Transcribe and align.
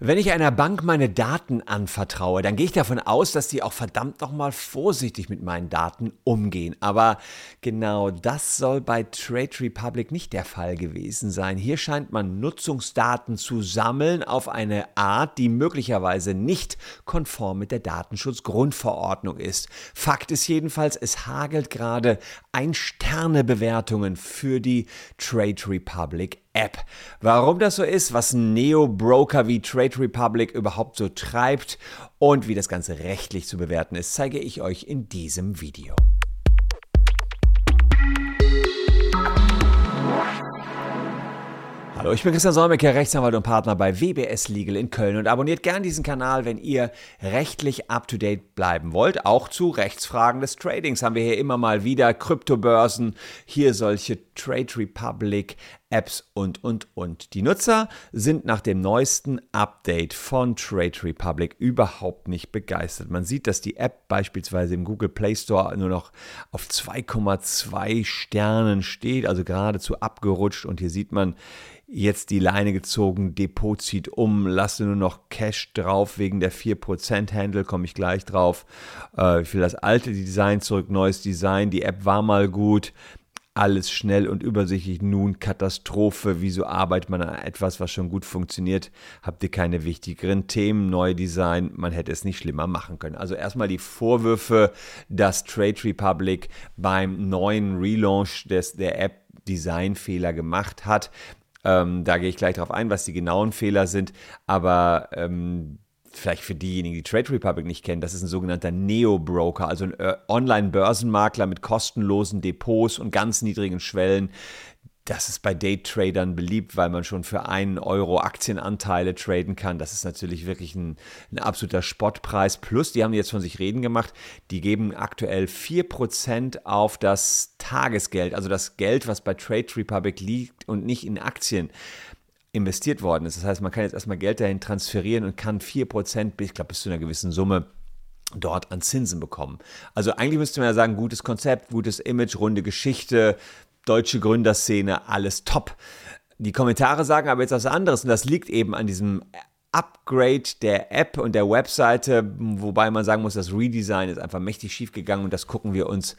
Wenn 0.00 0.16
ich 0.16 0.30
einer 0.30 0.52
Bank 0.52 0.84
meine 0.84 1.08
Daten 1.08 1.60
anvertraue, 1.62 2.40
dann 2.40 2.54
gehe 2.54 2.66
ich 2.66 2.72
davon 2.72 3.00
aus, 3.00 3.32
dass 3.32 3.48
die 3.48 3.64
auch 3.64 3.72
verdammt 3.72 4.20
nochmal 4.20 4.52
vorsichtig 4.52 5.28
mit 5.28 5.42
meinen 5.42 5.70
Daten 5.70 6.12
umgehen. 6.22 6.76
Aber 6.78 7.18
genau 7.62 8.12
das 8.12 8.58
soll 8.58 8.80
bei 8.80 9.02
Trade 9.02 9.50
Republic 9.58 10.12
nicht 10.12 10.32
der 10.34 10.44
Fall 10.44 10.76
gewesen 10.76 11.32
sein. 11.32 11.56
Hier 11.56 11.76
scheint 11.76 12.12
man 12.12 12.38
Nutzungsdaten 12.38 13.36
zu 13.36 13.60
sammeln 13.60 14.22
auf 14.22 14.48
eine 14.48 14.86
Art, 14.96 15.36
die 15.36 15.48
möglicherweise 15.48 16.32
nicht 16.32 16.78
konform 17.04 17.58
mit 17.58 17.72
der 17.72 17.80
Datenschutzgrundverordnung 17.80 19.38
ist. 19.38 19.68
Fakt 19.94 20.30
ist 20.30 20.46
jedenfalls, 20.46 20.94
es 20.94 21.26
hagelt 21.26 21.70
gerade 21.70 22.20
Ein-Sterne-Bewertungen 22.52 24.14
für 24.14 24.60
die 24.60 24.86
Trade 25.16 25.60
Republic 25.66 26.40
App. 26.58 26.78
Warum 27.20 27.58
das 27.58 27.76
so 27.76 27.84
ist, 27.84 28.12
was 28.12 28.32
ein 28.32 28.52
Neo-Broker 28.52 29.46
wie 29.46 29.60
Trade 29.60 29.98
Republic 29.98 30.50
überhaupt 30.50 30.96
so 30.96 31.08
treibt 31.08 31.78
und 32.18 32.48
wie 32.48 32.54
das 32.54 32.68
Ganze 32.68 32.98
rechtlich 32.98 33.46
zu 33.46 33.56
bewerten 33.56 33.94
ist, 33.94 34.14
zeige 34.14 34.38
ich 34.38 34.60
euch 34.60 34.82
in 34.82 35.08
diesem 35.08 35.60
Video. 35.60 35.94
Hallo, 42.08 42.14
ich 42.14 42.22
bin 42.22 42.32
Christian 42.32 42.54
Solmecke, 42.54 42.94
Rechtsanwalt 42.94 43.34
und 43.34 43.42
Partner 43.42 43.76
bei 43.76 44.00
WBS 44.00 44.48
Legal 44.48 44.76
in 44.76 44.88
Köln 44.88 45.18
und 45.18 45.26
abonniert 45.26 45.62
gern 45.62 45.82
diesen 45.82 46.02
Kanal, 46.02 46.46
wenn 46.46 46.56
ihr 46.56 46.90
rechtlich 47.20 47.90
up-to-date 47.90 48.54
bleiben 48.54 48.94
wollt. 48.94 49.26
Auch 49.26 49.48
zu 49.48 49.68
Rechtsfragen 49.68 50.40
des 50.40 50.56
Tradings 50.56 51.02
haben 51.02 51.16
wir 51.16 51.22
hier 51.22 51.36
immer 51.36 51.58
mal 51.58 51.84
wieder 51.84 52.14
Kryptobörsen, 52.14 53.14
hier 53.44 53.74
solche 53.74 54.18
Trade 54.34 54.74
Republic 54.76 55.58
Apps 55.90 56.30
und, 56.34 56.62
und, 56.64 56.86
und. 56.94 57.32
Die 57.34 57.42
Nutzer 57.42 57.88
sind 58.12 58.44
nach 58.44 58.60
dem 58.60 58.80
neuesten 58.80 59.40
Update 59.52 60.12
von 60.12 60.54
Trade 60.54 61.02
Republic 61.02 61.56
überhaupt 61.58 62.28
nicht 62.28 62.52
begeistert. 62.52 63.10
Man 63.10 63.24
sieht, 63.24 63.46
dass 63.46 63.62
die 63.62 63.76
App 63.76 64.06
beispielsweise 64.08 64.74
im 64.74 64.84
Google 64.84 65.08
Play 65.08 65.34
Store 65.34 65.76
nur 65.76 65.88
noch 65.88 66.12
auf 66.50 66.66
2,2 66.66 68.04
Sternen 68.04 68.82
steht, 68.82 69.26
also 69.26 69.44
geradezu 69.44 70.00
abgerutscht. 70.00 70.66
Und 70.66 70.80
hier 70.80 70.90
sieht 70.90 71.12
man, 71.12 71.36
jetzt 71.88 72.30
die 72.30 72.38
Leine 72.38 72.72
gezogen, 72.72 73.34
Depot 73.34 73.80
zieht 73.80 74.08
um, 74.08 74.46
lasse 74.46 74.84
nur 74.84 74.96
noch 74.96 75.30
Cash 75.30 75.72
drauf 75.72 76.18
wegen 76.18 76.38
der 76.38 76.52
4% 76.52 77.32
Handle, 77.32 77.64
komme 77.64 77.86
ich 77.86 77.94
gleich 77.94 78.24
drauf. 78.24 78.66
Äh, 79.16 79.42
ich 79.42 79.54
will 79.54 79.62
das 79.62 79.74
alte 79.74 80.12
Design 80.12 80.60
zurück, 80.60 80.90
neues 80.90 81.22
Design, 81.22 81.70
die 81.70 81.82
App 81.82 82.04
war 82.04 82.22
mal 82.22 82.48
gut, 82.48 82.92
alles 83.54 83.90
schnell 83.90 84.28
und 84.28 84.42
übersichtlich, 84.42 85.02
nun 85.02 85.40
Katastrophe, 85.40 86.40
wieso 86.40 86.64
arbeitet 86.64 87.10
man 87.10 87.22
an 87.22 87.34
etwas, 87.42 87.80
was 87.80 87.90
schon 87.90 88.08
gut 88.08 88.24
funktioniert, 88.24 88.92
habt 89.22 89.42
ihr 89.42 89.50
keine 89.50 89.84
wichtigeren 89.84 90.46
Themen, 90.46 90.90
neu 90.90 91.14
Design, 91.14 91.72
man 91.74 91.90
hätte 91.90 92.12
es 92.12 92.24
nicht 92.24 92.38
schlimmer 92.38 92.68
machen 92.68 92.98
können. 92.98 93.16
Also 93.16 93.34
erstmal 93.34 93.66
die 93.66 93.78
Vorwürfe, 93.78 94.72
dass 95.08 95.42
Trade 95.42 95.82
Republic 95.82 96.50
beim 96.76 97.28
neuen 97.28 97.78
Relaunch 97.78 98.46
des, 98.46 98.74
der 98.74 99.00
App 99.00 99.28
Designfehler 99.48 100.32
gemacht 100.32 100.86
hat. 100.86 101.10
Ähm, 101.64 102.04
da 102.04 102.18
gehe 102.18 102.28
ich 102.28 102.36
gleich 102.36 102.54
darauf 102.54 102.70
ein, 102.70 102.90
was 102.90 103.04
die 103.04 103.12
genauen 103.12 103.52
Fehler 103.52 103.86
sind. 103.86 104.12
Aber 104.46 105.08
ähm, 105.12 105.78
vielleicht 106.12 106.42
für 106.42 106.54
diejenigen, 106.54 106.94
die 106.94 107.02
Trade 107.02 107.30
Republic 107.30 107.66
nicht 107.66 107.84
kennen, 107.84 108.00
das 108.00 108.14
ist 108.14 108.22
ein 108.22 108.28
sogenannter 108.28 108.70
Neo-Broker, 108.70 109.68
also 109.68 109.84
ein 109.84 109.98
äh, 109.98 110.16
Online-Börsenmakler 110.28 111.46
mit 111.46 111.62
kostenlosen 111.62 112.40
Depots 112.40 112.98
und 112.98 113.10
ganz 113.10 113.42
niedrigen 113.42 113.80
Schwellen, 113.80 114.30
das 115.08 115.30
ist 115.30 115.40
bei 115.40 115.54
Daytradern 115.54 116.36
beliebt, 116.36 116.76
weil 116.76 116.90
man 116.90 117.02
schon 117.02 117.24
für 117.24 117.48
einen 117.48 117.78
Euro 117.78 118.20
Aktienanteile 118.20 119.14
traden 119.14 119.56
kann. 119.56 119.78
Das 119.78 119.94
ist 119.94 120.04
natürlich 120.04 120.44
wirklich 120.44 120.74
ein, 120.74 120.98
ein, 121.32 121.38
absoluter 121.38 121.80
Spottpreis. 121.80 122.58
Plus, 122.58 122.92
die 122.92 123.02
haben 123.02 123.14
jetzt 123.14 123.30
von 123.30 123.40
sich 123.40 123.58
reden 123.58 123.80
gemacht, 123.80 124.12
die 124.50 124.60
geben 124.60 124.94
aktuell 124.94 125.44
4% 125.44 126.64
auf 126.64 126.98
das 126.98 127.54
Tagesgeld, 127.56 128.34
also 128.34 128.50
das 128.50 128.76
Geld, 128.76 129.06
was 129.06 129.22
bei 129.22 129.32
Trade 129.32 129.68
Republic 129.76 130.20
liegt 130.20 130.68
und 130.68 130.84
nicht 130.84 131.06
in 131.06 131.18
Aktien 131.18 131.70
investiert 132.52 133.00
worden 133.00 133.24
ist. 133.24 133.38
Das 133.38 133.44
heißt, 133.44 133.62
man 133.62 133.72
kann 133.72 133.84
jetzt 133.84 133.94
erstmal 133.94 134.18
Geld 134.18 134.40
dahin 134.40 134.60
transferieren 134.60 135.24
und 135.24 135.38
kann 135.38 135.60
4%, 135.60 136.32
ich 136.40 136.52
glaube 136.52 136.68
bis 136.68 136.82
zu 136.82 136.90
einer 136.90 136.98
gewissen 136.98 137.32
Summe, 137.32 137.66
dort 138.34 138.70
an 138.72 138.82
Zinsen 138.82 139.20
bekommen. 139.20 139.58
Also 139.94 140.12
eigentlich 140.12 140.38
müsste 140.38 140.60
man 140.60 140.68
ja 140.68 140.74
sagen, 140.74 140.96
gutes 140.96 141.24
Konzept, 141.24 141.70
gutes 141.70 141.98
Image, 141.98 142.36
runde 142.36 142.62
Geschichte, 142.62 143.36
deutsche 143.88 144.20
Gründerszene, 144.20 145.08
alles 145.08 145.44
top. 145.44 145.76
Die 146.38 146.52
Kommentare 146.52 147.04
sagen 147.04 147.28
aber 147.28 147.42
jetzt 147.42 147.50
was 147.50 147.66
anderes 147.66 148.04
und 148.04 148.10
das 148.10 148.24
liegt 148.24 148.48
eben 148.48 148.74
an 148.74 148.86
diesem 148.86 149.22
Upgrade 149.70 150.44
der 150.62 150.90
App 150.98 151.18
und 151.18 151.34
der 151.34 151.48
Webseite, 151.48 152.34
wobei 152.38 152.90
man 152.90 153.04
sagen 153.04 153.20
muss, 153.20 153.34
das 153.34 153.52
Redesign 153.52 154.08
ist 154.08 154.18
einfach 154.18 154.40
mächtig 154.40 154.72
schief 154.72 154.92
gegangen 154.92 155.24
und 155.24 155.32
das 155.32 155.46
gucken 155.46 155.74
wir 155.74 155.90
uns 155.90 156.16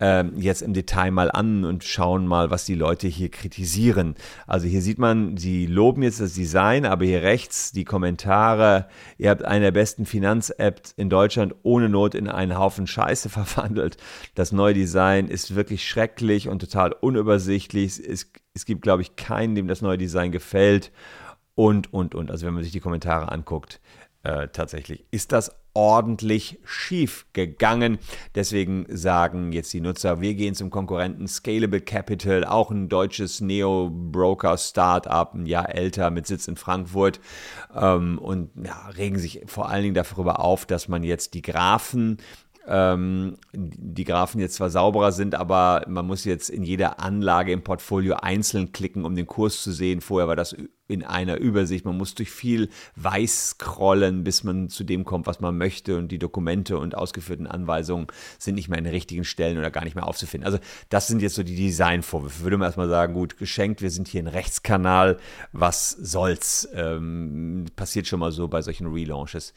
ähm, 0.00 0.32
jetzt 0.36 0.62
im 0.62 0.74
Detail 0.74 1.12
mal 1.12 1.30
an 1.30 1.64
und 1.64 1.84
schauen 1.84 2.26
mal, 2.26 2.50
was 2.50 2.64
die 2.64 2.74
Leute 2.74 3.06
hier 3.06 3.30
kritisieren. 3.30 4.16
Also 4.48 4.66
hier 4.66 4.82
sieht 4.82 4.98
man, 4.98 5.36
sie 5.36 5.66
loben 5.66 6.02
jetzt 6.02 6.20
das 6.20 6.34
Design, 6.34 6.84
aber 6.84 7.04
hier 7.04 7.22
rechts 7.22 7.70
die 7.70 7.84
Kommentare. 7.84 8.88
Ihr 9.16 9.30
habt 9.30 9.44
eine 9.44 9.66
der 9.66 9.72
besten 9.72 10.04
Finanz-Apps 10.04 10.92
in 10.96 11.08
Deutschland 11.08 11.54
ohne 11.62 11.88
Not 11.88 12.16
in 12.16 12.26
einen 12.26 12.58
Haufen 12.58 12.88
Scheiße 12.88 13.28
verwandelt. 13.28 13.96
Das 14.34 14.50
neue 14.50 14.74
Design 14.74 15.28
ist 15.28 15.54
wirklich 15.54 15.88
schrecklich 15.88 16.48
und 16.48 16.58
total 16.58 16.92
unübersichtlich. 16.92 18.00
Es, 18.04 18.32
es 18.54 18.66
gibt, 18.66 18.82
glaube 18.82 19.02
ich, 19.02 19.14
keinen, 19.14 19.54
dem 19.54 19.68
das 19.68 19.82
neue 19.82 19.98
Design 19.98 20.32
gefällt 20.32 20.90
und, 21.58 21.92
und, 21.92 22.14
und. 22.14 22.30
Also 22.30 22.46
wenn 22.46 22.54
man 22.54 22.62
sich 22.62 22.70
die 22.70 22.78
Kommentare 22.78 23.32
anguckt, 23.32 23.80
äh, 24.22 24.46
tatsächlich 24.46 25.04
ist 25.10 25.32
das 25.32 25.50
ordentlich 25.74 26.60
schief 26.64 27.26
gegangen. 27.32 27.98
Deswegen 28.36 28.86
sagen 28.88 29.50
jetzt 29.50 29.72
die 29.72 29.80
Nutzer, 29.80 30.20
wir 30.20 30.34
gehen 30.34 30.54
zum 30.54 30.70
Konkurrenten 30.70 31.26
Scalable 31.26 31.80
Capital, 31.80 32.44
auch 32.44 32.70
ein 32.70 32.88
deutsches 32.88 33.40
Neo-Broker-Startup, 33.40 35.34
ein 35.34 35.46
Jahr 35.46 35.74
älter 35.74 36.10
mit 36.10 36.28
Sitz 36.28 36.46
in 36.46 36.54
Frankfurt 36.54 37.18
ähm, 37.74 38.20
und 38.20 38.50
ja, 38.64 38.90
regen 38.96 39.18
sich 39.18 39.42
vor 39.46 39.68
allen 39.68 39.82
Dingen 39.82 39.94
darüber 39.94 40.38
auf, 40.38 40.64
dass 40.64 40.86
man 40.86 41.02
jetzt 41.02 41.34
die 41.34 41.42
Graphen 41.42 42.18
ähm, 42.68 43.36
die 43.52 44.04
Graphen 44.04 44.40
jetzt 44.40 44.54
zwar 44.54 44.70
sauberer 44.70 45.12
sind, 45.12 45.34
aber 45.34 45.84
man 45.88 46.06
muss 46.06 46.24
jetzt 46.24 46.50
in 46.50 46.62
jeder 46.62 47.00
Anlage 47.00 47.52
im 47.52 47.62
Portfolio 47.62 48.16
einzeln 48.16 48.72
klicken, 48.72 49.04
um 49.04 49.16
den 49.16 49.26
Kurs 49.26 49.62
zu 49.62 49.72
sehen. 49.72 50.00
Vorher 50.00 50.28
war 50.28 50.36
das 50.36 50.54
in 50.86 51.04
einer 51.04 51.36
Übersicht. 51.36 51.84
Man 51.84 51.96
muss 51.96 52.14
durch 52.14 52.30
viel 52.30 52.68
weiß 52.96 53.50
scrollen, 53.50 54.24
bis 54.24 54.44
man 54.44 54.68
zu 54.68 54.84
dem 54.84 55.04
kommt, 55.04 55.26
was 55.26 55.40
man 55.40 55.56
möchte. 55.56 55.96
Und 55.96 56.08
die 56.08 56.18
Dokumente 56.18 56.78
und 56.78 56.94
ausgeführten 56.94 57.46
Anweisungen 57.46 58.06
sind 58.38 58.54
nicht 58.54 58.68
mehr 58.68 58.78
an 58.78 58.84
den 58.84 58.94
richtigen 58.94 59.24
Stellen 59.24 59.58
oder 59.58 59.70
gar 59.70 59.84
nicht 59.84 59.94
mehr 59.94 60.06
aufzufinden. 60.06 60.46
Also 60.46 60.58
das 60.88 61.06
sind 61.06 61.22
jetzt 61.22 61.34
so 61.34 61.42
die 61.42 61.56
Designvorwürfe. 61.56 62.42
Würde 62.42 62.58
man 62.58 62.66
erstmal 62.66 62.88
sagen, 62.88 63.14
gut, 63.14 63.38
geschenkt, 63.38 63.82
wir 63.82 63.90
sind 63.90 64.08
hier 64.08 64.22
ein 64.22 64.28
Rechtskanal. 64.28 65.18
Was 65.52 65.90
soll's? 65.90 66.68
Ähm, 66.74 67.66
passiert 67.76 68.06
schon 68.06 68.20
mal 68.20 68.32
so 68.32 68.48
bei 68.48 68.62
solchen 68.62 68.86
Relaunches. 68.86 69.54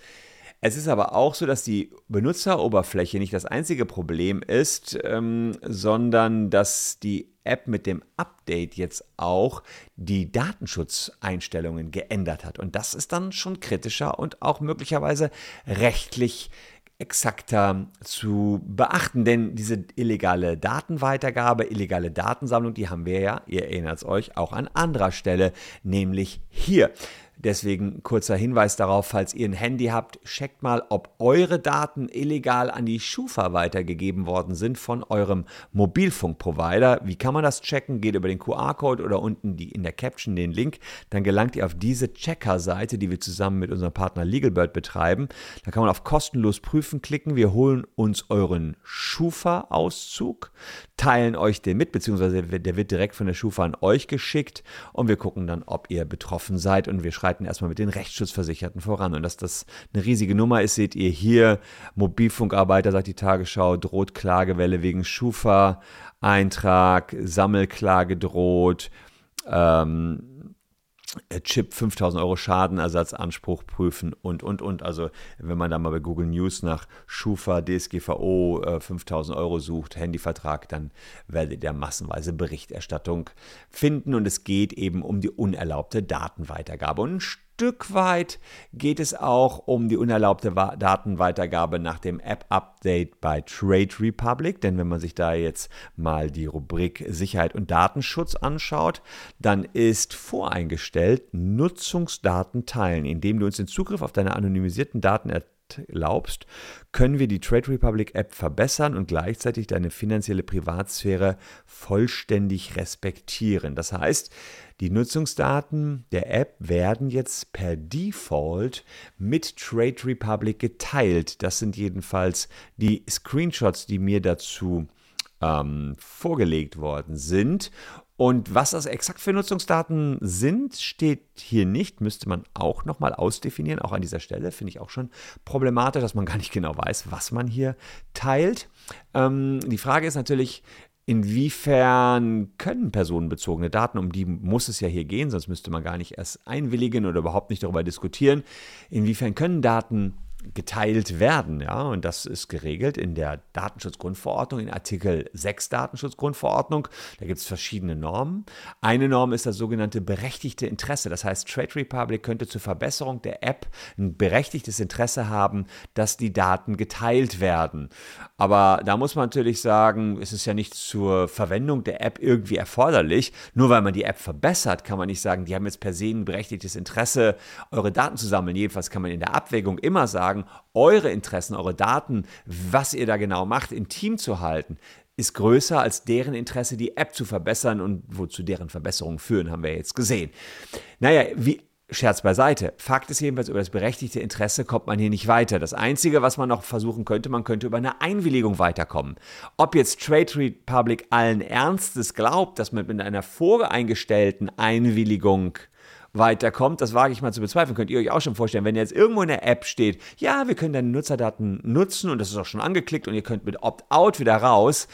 Es 0.64 0.78
ist 0.78 0.88
aber 0.88 1.16
auch 1.16 1.34
so, 1.34 1.48
dass 1.48 1.64
die 1.64 1.92
Benutzeroberfläche 2.08 3.18
nicht 3.18 3.34
das 3.34 3.46
einzige 3.46 3.88
Problem 3.88 4.44
ist, 4.44 4.98
ähm, 5.04 5.58
sondern 5.64 6.52
dass 6.52 7.00
die 7.00 7.34
App 7.44 7.66
mit 7.66 7.88
dem 7.88 8.04
Update 8.16 8.76
jetzt 8.76 9.04
auch 9.18 9.64
die 9.96 10.32
Datenschutzeinstellungen 10.32 11.90
geändert 11.90 12.46
hat. 12.46 12.60
Und 12.60 12.76
das 12.76 12.94
ist 12.94 13.12
dann 13.12 13.32
schon 13.32 13.60
kritischer 13.60 14.20
und 14.20 14.44
auch 14.44 14.60
möglicherweise 14.60 15.32
rechtlich 15.66 16.52
exakter 17.02 17.88
zu 18.04 18.62
beachten, 18.64 19.26
denn 19.26 19.56
diese 19.56 19.84
illegale 19.96 20.56
Datenweitergabe, 20.56 21.64
illegale 21.64 22.12
Datensammlung, 22.12 22.76
die 22.76 22.90
haben 22.90 23.08
wir 23.08 23.20
ja, 23.20 23.42
ihr 23.48 23.64
erinnert 23.64 24.04
euch, 24.04 24.38
auch 24.38 24.54
an 24.54 24.70
anderer 24.76 25.12
Stelle, 25.12 25.52
nämlich 25.82 26.42
hier. 26.50 26.92
Deswegen 27.44 28.04
kurzer 28.04 28.36
Hinweis 28.36 28.76
darauf, 28.76 29.08
falls 29.08 29.34
ihr 29.34 29.48
ein 29.48 29.54
Handy 29.54 29.86
habt, 29.86 30.24
checkt 30.26 30.62
mal, 30.62 30.84
ob 30.90 31.10
eure 31.18 31.58
Daten 31.58 32.08
illegal 32.08 32.70
an 32.70 32.86
die 32.86 33.00
Schufa 33.00 33.52
weitergegeben 33.52 34.28
worden 34.28 34.54
sind 34.54 34.78
von 34.78 35.04
eurem 35.04 35.46
Mobilfunkprovider. 35.72 37.02
Wie 37.04 37.16
kann 37.16 37.34
man 37.34 37.44
das 37.44 37.62
checken? 37.62 38.00
Geht 38.00 38.14
über 38.14 38.28
den 38.28 38.38
QR-Code 38.38 39.04
oder 39.04 39.22
unten 39.22 39.58
die, 39.58 39.72
in 39.72 39.82
der 39.82 39.92
Caption 39.92 40.36
den 40.36 40.52
Link. 40.52 40.78
Dann 41.10 41.24
gelangt 41.24 41.56
ihr 41.56 41.66
auf 41.66 41.74
diese 41.74 42.14
Checker-Seite, 42.14 43.00
die 43.00 43.10
wir 43.10 43.20
zusammen 43.20 43.58
mit 43.58 43.72
unserem 43.72 43.94
Partner 43.94 44.24
LegalBird 44.24 44.72
betreiben. 44.72 45.28
Da 45.66 45.72
kann 45.72 45.82
man 45.82 45.90
auf 45.90 46.04
kostenlos 46.04 46.60
prüfen 46.60 47.02
klicken. 47.02 47.36
Wir 47.36 47.54
holen 47.54 47.88
uns 47.96 48.30
euren 48.30 48.78
Schufa-Auszug, 48.84 50.52
teilen 50.96 51.36
euch 51.36 51.64
den 51.64 51.78
mit, 51.78 51.92
beziehungsweise 51.92 52.44
der 52.44 52.76
wird 52.76 52.92
direkt 52.92 53.16
von 53.16 53.26
der 53.26 53.34
Schufa 53.34 53.64
an 53.64 53.76
euch 53.82 54.08
geschickt 54.08 54.64
und 54.94 55.08
wir 55.08 55.18
gucken 55.18 55.48
dann, 55.48 55.64
ob 55.64 55.90
ihr 55.90 56.06
betroffen 56.06 56.60
seid 56.60 56.88
und 56.88 57.04
wir 57.04 57.12
schreiben 57.12 57.31
schreiten 57.32 57.46
erstmal 57.46 57.70
mit 57.70 57.80
den 57.80 57.90
Rechtsschutzversicherten 57.90 58.82
voran. 58.82 59.14
Und 59.14 59.24
dass 59.24 59.38
das 59.38 59.66
eine 59.94 60.04
riesige 60.06 60.36
Nummer 60.36 60.62
ist, 60.62 60.76
seht 60.76 60.96
ihr 60.96 61.10
hier. 61.10 61.60
Mobilfunkarbeiter, 61.96 62.92
sagt 62.92 63.08
die 63.08 63.14
Tagesschau, 63.14 63.78
droht 63.78 64.14
Klagewelle 64.14 64.82
wegen 64.82 65.04
Schufa, 65.04 65.82
Eintrag, 66.20 67.16
Sammelklage 67.22 68.18
droht. 68.18 68.92
Ähm, 69.48 70.24
äh, 70.44 70.51
Chip 71.44 71.74
5000 71.74 72.22
Euro 72.22 72.36
Schadenersatzanspruch 72.36 73.66
prüfen 73.66 74.14
und, 74.22 74.44
und, 74.44 74.62
und. 74.62 74.84
Also 74.84 75.10
wenn 75.38 75.58
man 75.58 75.72
da 75.72 75.80
mal 75.80 75.92
bei 75.92 76.00
Google 76.00 76.28
News 76.28 76.64
nach 76.64 76.88
Schufa, 77.06 77.62
DSGVO 77.62 78.62
äh, 78.64 78.80
5000 78.80 79.38
Euro 79.38 79.60
sucht, 79.60 79.96
Handyvertrag, 79.96 80.70
dann 80.70 80.92
werdet 81.28 81.64
ihr 81.64 81.74
massenweise 81.74 82.34
Berichterstattung 82.34 83.30
finden 83.70 84.16
und 84.16 84.26
es 84.26 84.44
geht 84.44 84.74
eben 84.74 85.02
um 85.02 85.22
die 85.22 85.30
unerlaubte 85.30 86.02
Datenweitergabe. 86.02 87.02
Und 87.02 87.16
ein 87.16 87.22
Stück 87.62 87.94
weit 87.94 88.40
geht 88.74 89.00
es 89.00 89.14
auch 89.14 89.68
um 89.68 89.88
die 89.88 89.96
unerlaubte 89.96 90.52
Datenweitergabe 90.52 91.78
nach 91.78 92.00
dem 92.00 92.20
App-Update 92.20 93.22
bei 93.22 93.42
Trade 93.42 93.90
Republic. 94.00 94.62
Denn 94.62 94.80
wenn 94.80 94.88
man 94.88 95.00
sich 95.00 95.14
da 95.14 95.36
jetzt 95.36 95.70
mal 95.96 96.32
die 96.32 96.48
Rubrik 96.48 97.06
Sicherheit 97.08 97.54
und 97.54 97.70
Datenschutz 97.70 98.34
anschaut, 98.34 99.04
dann 99.38 99.64
ist 99.64 100.16
voreingestellt 100.16 101.36
Nutzungsdaten 101.36 102.66
teilen, 102.66 103.06
indem 103.06 103.40
du 103.40 103.46
uns 103.46 103.58
den 103.58 103.68
Zugriff 103.68 104.02
auf 104.02 104.12
deine 104.12 104.36
anonymisierten 104.36 105.00
Daten 105.00 105.30
erlaubst, 105.88 106.46
können 106.92 107.20
wir 107.20 107.28
die 107.28 107.40
Trade 107.40 107.70
Republic 107.70 108.16
App 108.16 108.34
verbessern 108.34 108.96
und 108.96 109.08
gleichzeitig 109.08 109.68
deine 109.68 109.90
finanzielle 109.90 110.44
Privatsphäre 110.44 111.38
vollständig 111.66 112.76
respektieren. 112.76 113.76
Das 113.76 113.94
heißt, 113.94 114.32
die 114.80 114.90
Nutzungsdaten 114.90 116.06
der 116.12 116.34
App 116.34 116.56
werden 116.60 117.10
jetzt 117.10 117.54
per 117.54 117.76
Default 117.76 118.84
mit 119.18 119.58
Trade 119.58 119.98
Republic 120.06 120.60
geteilt. 120.60 121.44
Das 121.44 121.60
sind 121.60 121.78
jedenfalls 121.78 122.50
die 122.78 123.04
Screenshots, 123.08 123.86
die 123.86 124.00
mir 124.00 124.22
dazu 124.22 124.88
ähm, 125.42 125.96
vorgelegt 125.98 126.78
worden 126.78 127.18
sind. 127.18 127.72
Und 128.22 128.54
was 128.54 128.70
das 128.70 128.86
exakt 128.86 129.20
für 129.20 129.34
Nutzungsdaten 129.34 130.20
sind, 130.22 130.76
steht 130.76 131.24
hier 131.38 131.66
nicht, 131.66 132.02
müsste 132.02 132.30
man 132.30 132.44
auch 132.54 132.86
nochmal 132.86 133.16
ausdefinieren. 133.16 133.80
Auch 133.80 133.94
an 133.94 134.04
dieser 134.04 134.20
Stelle 134.20 134.52
finde 134.52 134.70
ich 134.70 134.80
auch 134.80 134.92
schon 134.92 135.10
problematisch, 135.44 136.04
dass 136.04 136.14
man 136.14 136.28
gar 136.28 136.38
nicht 136.38 136.52
genau 136.52 136.78
weiß, 136.78 137.06
was 137.10 137.32
man 137.32 137.48
hier 137.48 137.76
teilt. 138.14 138.70
Ähm, 139.16 139.60
die 139.66 139.80
Frage 139.80 140.06
ist 140.06 140.14
natürlich, 140.14 140.62
Inwiefern 141.08 142.52
können 142.60 142.92
personenbezogene 142.92 143.72
Daten, 143.72 143.98
um 143.98 144.12
die 144.12 144.24
muss 144.24 144.68
es 144.68 144.80
ja 144.82 144.88
hier 144.88 145.04
gehen, 145.04 145.32
sonst 145.32 145.48
müsste 145.48 145.72
man 145.72 145.84
gar 145.84 145.98
nicht 145.98 146.20
erst 146.20 146.48
einwilligen 146.48 147.08
oder 147.08 147.20
überhaupt 147.20 147.50
nicht 147.50 147.64
darüber 147.64 147.84
diskutieren, 147.84 148.44
inwiefern 148.92 149.34
können 149.34 149.64
Daten 149.64 150.14
geteilt 150.54 151.20
werden. 151.20 151.62
Ja? 151.62 151.84
Und 151.84 152.06
das 152.06 152.26
ist 152.26 152.48
geregelt 152.48 152.98
in 152.98 153.16
der 153.16 153.42
Datenschutzgrundverordnung, 153.54 154.62
in 154.62 154.70
Artikel 154.70 155.30
6 155.34 155.70
Datenschutzgrundverordnung. 155.70 156.88
Da 157.20 157.26
gibt 157.26 157.40
es 157.40 157.46
verschiedene 157.46 157.96
Normen. 157.96 158.46
Eine 158.82 159.08
Norm 159.08 159.34
ist 159.34 159.46
das 159.46 159.58
sogenannte 159.58 160.02
berechtigte 160.02 160.68
Interesse. 160.68 161.10
Das 161.10 161.24
heißt, 161.24 161.48
Trade 161.48 161.76
Republic 161.76 162.24
könnte 162.24 162.48
zur 162.48 162.62
Verbesserung 162.62 163.22
der 163.22 163.44
App 163.44 163.68
ein 163.98 164.18
berechtigtes 164.18 164.80
Interesse 164.80 165.30
haben, 165.30 165.66
dass 165.94 166.18
die 166.18 166.34
Daten 166.34 166.78
geteilt 166.78 167.40
werden. 167.40 167.90
Aber 168.38 168.82
da 168.86 168.98
muss 168.98 169.16
man 169.16 169.26
natürlich 169.26 169.62
sagen, 169.62 170.20
es 170.22 170.34
ist 170.34 170.46
ja 170.46 170.54
nicht 170.54 170.74
zur 170.74 171.28
Verwendung 171.28 171.84
der 171.84 172.04
App 172.04 172.20
irgendwie 172.20 172.58
erforderlich. 172.58 173.34
Nur 173.54 173.70
weil 173.70 173.82
man 173.82 173.94
die 173.94 174.04
App 174.04 174.18
verbessert, 174.18 174.84
kann 174.84 174.98
man 174.98 175.08
nicht 175.08 175.22
sagen, 175.22 175.46
die 175.46 175.56
haben 175.56 175.66
jetzt 175.66 175.80
per 175.80 175.94
se 175.94 176.10
ein 176.10 176.26
berechtigtes 176.26 176.76
Interesse, 176.76 177.36
eure 177.72 177.92
Daten 177.92 178.18
zu 178.18 178.28
sammeln. 178.28 178.56
Jedenfalls 178.56 178.90
kann 178.90 179.02
man 179.02 179.12
in 179.12 179.20
der 179.20 179.36
Abwägung 179.36 179.78
immer 179.78 180.08
sagen, 180.08 180.31
sagen, 180.32 180.46
eure 180.74 181.12
Interessen, 181.12 181.56
eure 181.56 181.74
Daten, 181.74 182.26
was 182.46 182.94
ihr 182.94 183.06
da 183.06 183.18
genau 183.18 183.46
macht, 183.46 183.72
intim 183.72 184.18
zu 184.18 184.40
halten, 184.40 184.78
ist 185.18 185.34
größer 185.34 185.80
als 185.80 186.04
deren 186.04 186.34
Interesse, 186.34 186.78
die 186.78 186.96
App 186.98 187.14
zu 187.14 187.26
verbessern 187.26 187.82
und 187.82 188.04
wozu 188.08 188.44
deren 188.44 188.70
Verbesserungen 188.70 189.20
führen, 189.20 189.52
haben 189.52 189.64
wir 189.64 189.76
jetzt 189.76 189.96
gesehen. 189.96 190.32
Naja, 191.00 191.26
wie, 191.36 191.62
Scherz 191.94 192.22
beiseite. 192.22 192.74
Fakt 192.78 193.12
ist 193.12 193.20
jedenfalls, 193.20 193.50
über 193.50 193.60
das 193.60 193.70
berechtigte 193.70 194.22
Interesse 194.22 194.64
kommt 194.64 194.88
man 194.88 194.98
hier 194.98 195.10
nicht 195.10 195.28
weiter. 195.28 195.60
Das 195.60 195.74
Einzige, 195.74 196.22
was 196.22 196.38
man 196.38 196.48
noch 196.48 196.64
versuchen 196.64 197.04
könnte, 197.04 197.28
man 197.28 197.44
könnte 197.44 197.68
über 197.68 197.76
eine 197.76 198.00
Einwilligung 198.00 198.60
weiterkommen. 198.60 199.16
Ob 199.58 199.76
jetzt 199.76 200.00
Trade 200.00 200.34
Republic 200.38 201.08
allen 201.10 201.42
Ernstes 201.42 202.14
glaubt, 202.14 202.60
dass 202.60 202.72
man 202.72 202.88
mit 202.88 203.02
einer 203.02 203.22
voreingestellten 203.22 204.50
Einwilligung 204.58 205.58
weiterkommt. 206.14 206.82
Das 206.82 206.94
wage 206.94 207.14
ich 207.14 207.22
mal 207.22 207.34
zu 207.34 207.42
bezweifeln. 207.42 207.76
Könnt 207.76 207.90
ihr 207.90 208.00
euch 208.00 208.12
auch 208.12 208.22
schon 208.22 208.36
vorstellen, 208.36 208.66
wenn 208.66 208.76
jetzt 208.76 208.92
irgendwo 208.92 209.22
in 209.22 209.30
der 209.30 209.48
App 209.48 209.66
steht, 209.66 210.02
ja, 210.18 210.48
wir 210.48 210.56
können 210.56 210.74
deine 210.74 210.90
Nutzerdaten 210.90 211.60
nutzen 211.64 212.10
und 212.10 212.20
das 212.20 212.30
ist 212.30 212.38
auch 212.38 212.46
schon 212.46 212.62
angeklickt 212.62 213.08
und 213.08 213.14
ihr 213.14 213.24
könnt 213.24 213.46
mit 213.46 213.64
Opt-out 213.64 214.20
wieder 214.20 214.38
raus. 214.38 214.88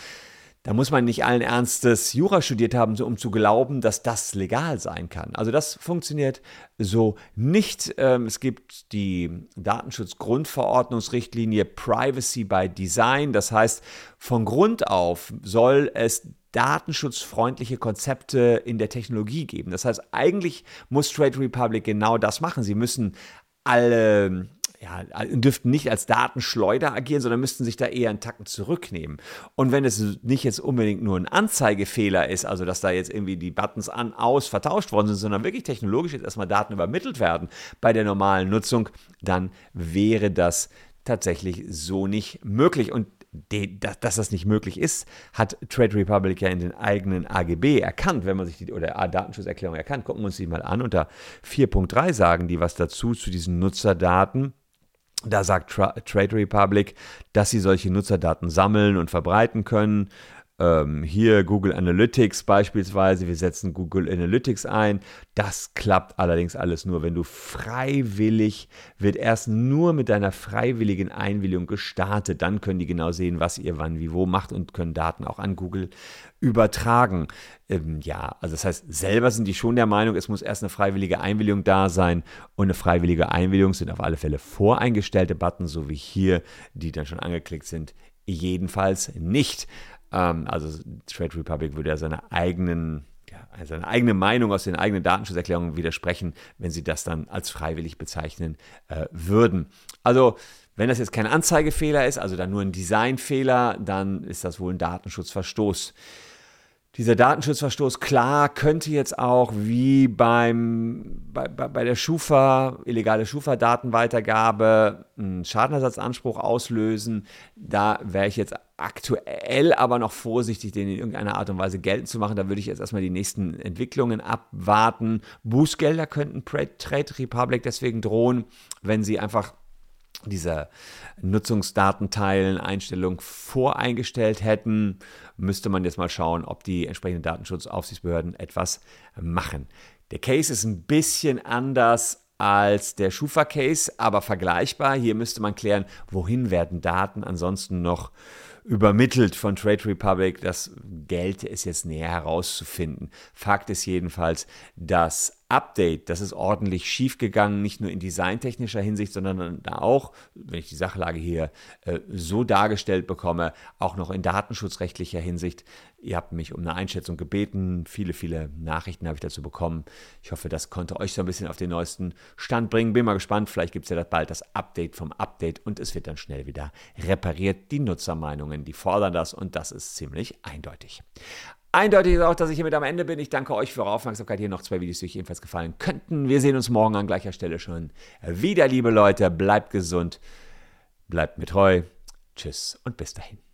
Da 0.67 0.73
muss 0.73 0.91
man 0.91 1.05
nicht 1.05 1.23
allen 1.23 1.41
Ernstes 1.41 2.11
Jura 2.11 2.41
studiert 2.41 2.75
haben, 2.75 3.01
um 3.01 3.15
zu 3.15 3.31
glauben, 3.31 3.79
dass 3.79 4.03
das 4.03 4.35
legal 4.35 4.79
sein 4.79 5.07
kann. 5.07 5.33
Also 5.33 5.49
das 5.49 5.75
funktioniert 5.75 6.41
so 6.77 7.15
nicht. 7.35 7.95
Ähm, 7.97 8.25
es 8.25 8.41
gibt 8.41 8.91
die 8.91 9.47
Datenschutzgrundverordnungsrichtlinie 9.55 11.63
Privacy 11.63 12.43
by 12.43 12.67
Design. 12.67 13.31
Das 13.31 13.53
heißt, 13.53 13.81
von 14.17 14.43
Grund 14.43 14.87
auf 14.87 15.31
soll 15.41 15.89
es 15.93 16.27
datenschutzfreundliche 16.57 17.77
Konzepte 17.77 18.63
in 18.65 18.80
der 18.80 18.89
Technologie 18.89 19.45
geben. 19.45 19.69
Das 19.69 19.86
heißt, 19.86 20.01
eigentlich 20.12 20.65
muss 20.89 21.13
Trade 21.13 21.38
Republic 21.38 21.83
genau 21.83 22.18
das 22.18 22.42
machen. 22.42 22.63
Sie 22.63 22.74
müssen 22.74 23.15
alle 23.63 24.48
ja, 24.80 25.04
dürften 25.25 25.69
nicht 25.69 25.89
als 25.89 26.06
Datenschleuder 26.06 26.94
agieren, 26.94 27.21
sondern 27.21 27.39
müssten 27.39 27.63
sich 27.63 27.77
da 27.77 27.86
eher 27.86 28.09
einen 28.09 28.19
Tacken 28.19 28.45
zurücknehmen. 28.45 29.18
Und 29.56 29.71
wenn 29.71 29.86
es 29.86 30.19
nicht 30.21 30.44
jetzt 30.44 30.59
unbedingt 30.59 31.01
nur 31.01 31.18
ein 31.18 31.27
Anzeigefehler 31.27 32.30
ist, 32.30 32.45
also 32.45 32.65
dass 32.65 32.81
da 32.81 32.89
jetzt 32.92 33.12
irgendwie 33.12 33.38
die 33.38 33.51
Buttons 33.51 33.89
an, 33.89 34.13
aus 34.13 34.48
vertauscht 34.48 34.92
worden 34.92 35.07
sind, 35.07 35.18
sondern 35.18 35.44
wirklich 35.44 35.63
technologisch 35.63 36.13
jetzt 36.13 36.25
erstmal 36.25 36.48
Daten 36.48 36.74
übermittelt 36.74 37.19
werden 37.19 37.50
bei 37.81 37.94
der 37.94 38.04
normalen 38.04 38.50
Nutzung, 38.50 38.89
dann 39.21 39.51
wäre 39.74 40.31
das 40.31 40.69
tatsächlich 41.06 41.65
so 41.69 42.06
nicht 42.06 42.44
möglich. 42.45 42.92
Und 42.92 43.07
dass 43.31 44.15
das 44.15 44.31
nicht 44.31 44.45
möglich 44.45 44.79
ist, 44.79 45.07
hat 45.33 45.57
Trade 45.69 45.95
Republic 45.95 46.41
ja 46.41 46.50
in 46.50 46.59
den 46.59 46.74
eigenen 46.74 47.27
AGB 47.27 47.79
erkannt, 47.79 48.25
wenn 48.25 48.38
man 48.38 48.45
sich 48.45 48.57
die, 48.57 48.71
oder 48.71 48.89
Datenschutzerklärung 49.07 49.75
erkannt. 49.75 50.06
Gucken 50.06 50.21
wir 50.21 50.27
uns 50.27 50.38
die 50.38 50.47
mal 50.47 50.62
an. 50.62 50.81
Unter 50.81 51.07
4.3 51.45 52.13
sagen 52.13 52.47
die 52.47 52.59
was 52.59 52.75
dazu 52.75 53.13
zu 53.13 53.29
diesen 53.29 53.59
Nutzerdaten. 53.59 54.53
Da 55.25 55.44
sagt 55.44 55.71
Trade 55.71 56.35
Republic, 56.35 56.95
dass 57.33 57.50
sie 57.50 57.59
solche 57.59 57.91
Nutzerdaten 57.91 58.50
sammeln 58.50 58.97
und 58.97 59.09
verbreiten 59.09 59.63
können 59.63 60.09
ähm, 60.59 61.04
hier 61.04 61.44
Google 61.44 61.74
Analytics 61.74 62.44
beispielsweise, 62.44 63.27
wir 63.27 63.36
setzen 63.36 63.74
Google 63.74 64.12
Analytics 64.12 64.65
ein. 64.65 65.01
Das 65.36 65.75
klappt 65.75 66.18
allerdings 66.18 66.56
alles 66.56 66.86
nur, 66.86 67.04
wenn 67.04 67.13
du 67.13 67.24
freiwillig, 67.24 68.68
wird 68.98 69.15
erst 69.15 69.48
nur 69.48 69.94
mit 69.94 70.09
deiner 70.09 70.31
freiwilligen 70.31 71.11
Einwilligung 71.11 71.68
gestartet. 71.68 72.42
Dann 72.42 72.59
können 72.59 72.80
die 72.80 72.87
genau 72.87 73.11
sehen, 73.11 73.40
was 73.40 73.59
ihr 73.59 73.78
wann, 73.78 73.99
wie, 73.99 74.11
wo 74.11 74.26
macht 74.26 74.52
und 74.52 74.73
können 74.73 74.95
Daten 74.95 75.26
auch 75.26 75.37
an 75.37 75.56
Google 75.56 75.92
übertragen. 76.40 77.28
Ähm, 77.69 77.99
ja, 78.02 78.35
also 78.42 78.54
das 78.54 78.66
heißt, 78.66 78.85
selber 78.92 79.30
sind 79.30 79.47
die 79.47 79.54
schon 79.54 79.76
der 79.76 79.85
Meinung, 79.85 80.16
es 80.16 80.28
muss 80.28 80.42
erst 80.42 80.64
eine 80.64 80.69
freiwillige 80.69 81.19
Einwilligung 81.19 81.64
da 81.64 81.90
sein 81.90 82.23
und 82.56 82.66
eine 82.66 82.73
freiwillige 82.73 83.31
Einwilligung 83.31 83.76
sind 83.76 83.92
auf 83.92 84.02
alle 84.02 84.18
Fälle 84.18 84.40
voreingestellte 84.40 85.35
Buttons, 85.35 85.71
so 85.71 85.87
wie 85.87 85.95
hier, 85.95 86.42
die 86.73 86.92
dann 86.92 87.06
schon 87.06 87.19
angeklickt 87.19 87.66
sind, 87.66 87.94
jedenfalls 88.28 89.14
nicht. 89.16 89.68
Ähm, 90.11 90.47
also 90.47 90.83
Trade 91.06 91.35
Republic 91.35 91.76
würde 91.76 91.90
ja 91.90 91.97
seine 91.97 92.31
eigenen 92.31 93.06
ja, 93.30 93.66
seine 93.66 93.85
eigene 93.85 94.14
Meinung 94.14 94.54
aus 94.54 94.64
den 94.64 94.76
eigenen 94.76 95.04
Datenschutzerklärungen 95.04 95.76
widersprechen, 95.76 96.33
wenn 96.57 96.71
sie 96.71 96.83
das 96.83 97.04
dann 97.04 97.28
als 97.28 97.49
freiwillig 97.49 97.97
bezeichnen 97.97 98.57
äh, 98.87 99.07
würden. 99.11 99.68
Also 100.04 100.37
wenn 100.78 100.90
das 100.90 100.99
jetzt 100.99 101.11
kein 101.11 101.28
Anzeigefehler 101.28 102.06
ist, 102.07 102.19
also 102.19 102.35
dann 102.35 102.52
nur 102.52 102.61
ein 102.61 102.71
Designfehler, 102.71 103.78
dann 103.81 104.23
ist 104.23 104.44
das 104.44 104.59
wohl 104.59 104.73
ein 104.73 104.78
Datenschutzverstoß 104.78 105.94
dieser 106.97 107.16
Datenschutzverstoß, 107.16 107.99
klar, 107.99 108.49
könnte 108.49 108.89
jetzt 108.89 109.19
auch 109.19 109.54
wie 109.56 110.07
beim, 110.07 111.21
bei, 111.31 111.47
bei 111.47 111.83
der 111.83 111.94
Schufa, 111.94 112.80
illegale 112.85 113.27
Schufa-Datenweitergabe, 113.27 115.06
einen 115.16 115.45
Schadenersatzanspruch 115.45 116.37
auslösen. 116.37 117.27
Da 117.56 117.99
wäre 118.04 118.25
ich 118.25 118.35
jetzt 118.35 118.56
aktuell 118.77 119.73
aber 119.73 119.99
noch 119.99 120.11
vorsichtig, 120.11 120.71
den 120.71 120.87
in 120.87 120.97
irgendeiner 120.97 121.37
Art 121.37 121.51
und 121.51 121.59
Weise 121.59 121.77
geltend 121.77 122.07
zu 122.07 122.18
machen. 122.18 122.35
Da 122.35 122.47
würde 122.47 122.59
ich 122.59 122.66
jetzt 122.66 122.80
erstmal 122.80 123.04
die 123.04 123.11
nächsten 123.11 123.59
Entwicklungen 123.59 124.19
abwarten. 124.19 125.21
Bußgelder 125.44 126.07
könnten 126.07 126.45
Trade 126.45 127.19
Republic 127.19 127.61
deswegen 127.61 128.01
drohen, 128.01 128.45
wenn 128.81 129.04
sie 129.04 129.19
einfach 129.19 129.54
diese 130.26 130.69
Nutzungsdatenteilen 131.21 132.57
Einstellung 132.57 133.21
voreingestellt 133.21 134.44
hätten, 134.44 135.00
müsste 135.38 135.69
man 135.69 135.83
jetzt 135.83 135.97
mal 135.97 136.09
schauen, 136.09 136.44
ob 136.44 136.64
die 136.64 136.88
entsprechenden 136.88 137.24
Datenschutzaufsichtsbehörden 137.24 138.36
etwas 138.36 138.81
machen. 139.19 139.68
Der 140.12 140.19
Case 140.19 140.52
ist 140.52 140.64
ein 140.64 140.83
bisschen 140.83 141.44
anders 141.45 142.28
als 142.38 142.95
der 142.95 143.12
Schufa-Case, 143.12 143.94
aber 143.97 144.21
vergleichbar. 144.21 144.95
Hier 144.95 145.16
müsste 145.16 145.42
man 145.42 145.56
klären, 145.56 145.86
wohin 146.09 146.52
werden 146.52 146.81
Daten 146.81 147.24
ansonsten 147.24 147.81
noch 147.81 148.12
übermittelt 148.64 149.36
von 149.36 149.56
Trade 149.56 149.86
Republic. 149.86 150.42
Das 150.42 150.71
gelte 151.07 151.50
es 151.50 151.64
jetzt 151.64 151.86
näher 151.86 152.09
herauszufinden. 152.09 153.12
Fakt 153.33 153.69
ist 153.69 153.86
jedenfalls, 153.86 154.45
dass 154.76 155.36
Update, 155.49 156.09
das 156.09 156.19
ist 156.19 156.33
ordentlich 156.33 156.92
schiefgegangen, 156.92 157.61
nicht 157.61 157.80
nur 157.80 157.89
in 157.89 157.99
designtechnischer 157.99 158.81
Hinsicht, 158.81 159.13
sondern 159.13 159.66
auch, 159.66 160.11
wenn 160.35 160.59
ich 160.59 160.68
die 160.68 160.75
Sachlage 160.75 161.19
hier 161.19 161.51
äh, 161.81 161.99
so 162.09 162.44
dargestellt 162.44 163.07
bekomme, 163.07 163.54
auch 163.80 163.95
noch 163.95 164.11
in 164.11 164.21
datenschutzrechtlicher 164.21 165.21
Hinsicht. 165.21 165.63
Ihr 165.99 166.18
habt 166.18 166.33
mich 166.33 166.54
um 166.54 166.61
eine 166.61 166.75
Einschätzung 166.75 167.16
gebeten, 167.16 167.85
viele, 167.87 168.13
viele 168.13 168.49
Nachrichten 168.57 169.07
habe 169.07 169.16
ich 169.16 169.21
dazu 169.21 169.42
bekommen. 169.42 169.85
Ich 170.21 170.31
hoffe, 170.31 170.49
das 170.49 170.69
konnte 170.69 170.99
euch 170.99 171.13
so 171.13 171.21
ein 171.21 171.25
bisschen 171.25 171.47
auf 171.47 171.57
den 171.57 171.69
neuesten 171.69 172.13
Stand 172.35 172.69
bringen. 172.69 172.94
Bin 172.94 173.06
mal 173.06 173.13
gespannt, 173.13 173.49
vielleicht 173.49 173.73
gibt 173.73 173.85
es 173.85 173.89
ja 173.89 174.04
bald 174.04 174.30
das 174.30 174.44
Update 174.54 174.95
vom 174.95 175.13
Update 175.13 175.66
und 175.66 175.80
es 175.80 175.95
wird 175.95 176.07
dann 176.07 176.18
schnell 176.18 176.45
wieder 176.45 176.71
repariert. 176.99 177.71
Die 177.71 177.80
Nutzermeinungen, 177.80 178.66
die 178.66 178.73
fordern 178.73 179.13
das 179.13 179.33
und 179.33 179.56
das 179.56 179.71
ist 179.71 179.95
ziemlich 179.95 180.35
eindeutig. 180.44 181.01
Eindeutig 181.71 182.14
ist 182.16 182.21
auch, 182.21 182.36
dass 182.36 182.50
ich 182.50 182.56
hiermit 182.56 182.74
am 182.74 182.83
Ende 182.83 183.06
bin. 183.06 183.19
Ich 183.19 183.30
danke 183.30 183.54
euch 183.54 183.74
für 183.74 183.81
eure 183.81 183.92
Aufmerksamkeit. 183.92 184.40
Hier 184.40 184.50
noch 184.50 184.62
zwei 184.62 184.80
Videos, 184.81 185.00
die 185.00 185.06
euch 185.06 185.16
ebenfalls 185.16 185.42
gefallen 185.42 185.76
könnten. 185.78 186.30
Wir 186.30 186.42
sehen 186.42 186.56
uns 186.56 186.69
morgen 186.69 186.95
an 186.95 187.07
gleicher 187.07 187.31
Stelle 187.31 187.59
schon 187.59 187.92
wieder, 188.21 188.68
liebe 188.68 188.90
Leute. 188.90 189.30
Bleibt 189.30 189.71
gesund, 189.71 190.19
bleibt 191.07 191.38
mir 191.38 191.45
treu. 191.45 191.83
Tschüss 192.36 192.80
und 192.83 192.97
bis 192.97 193.14
dahin. 193.14 193.46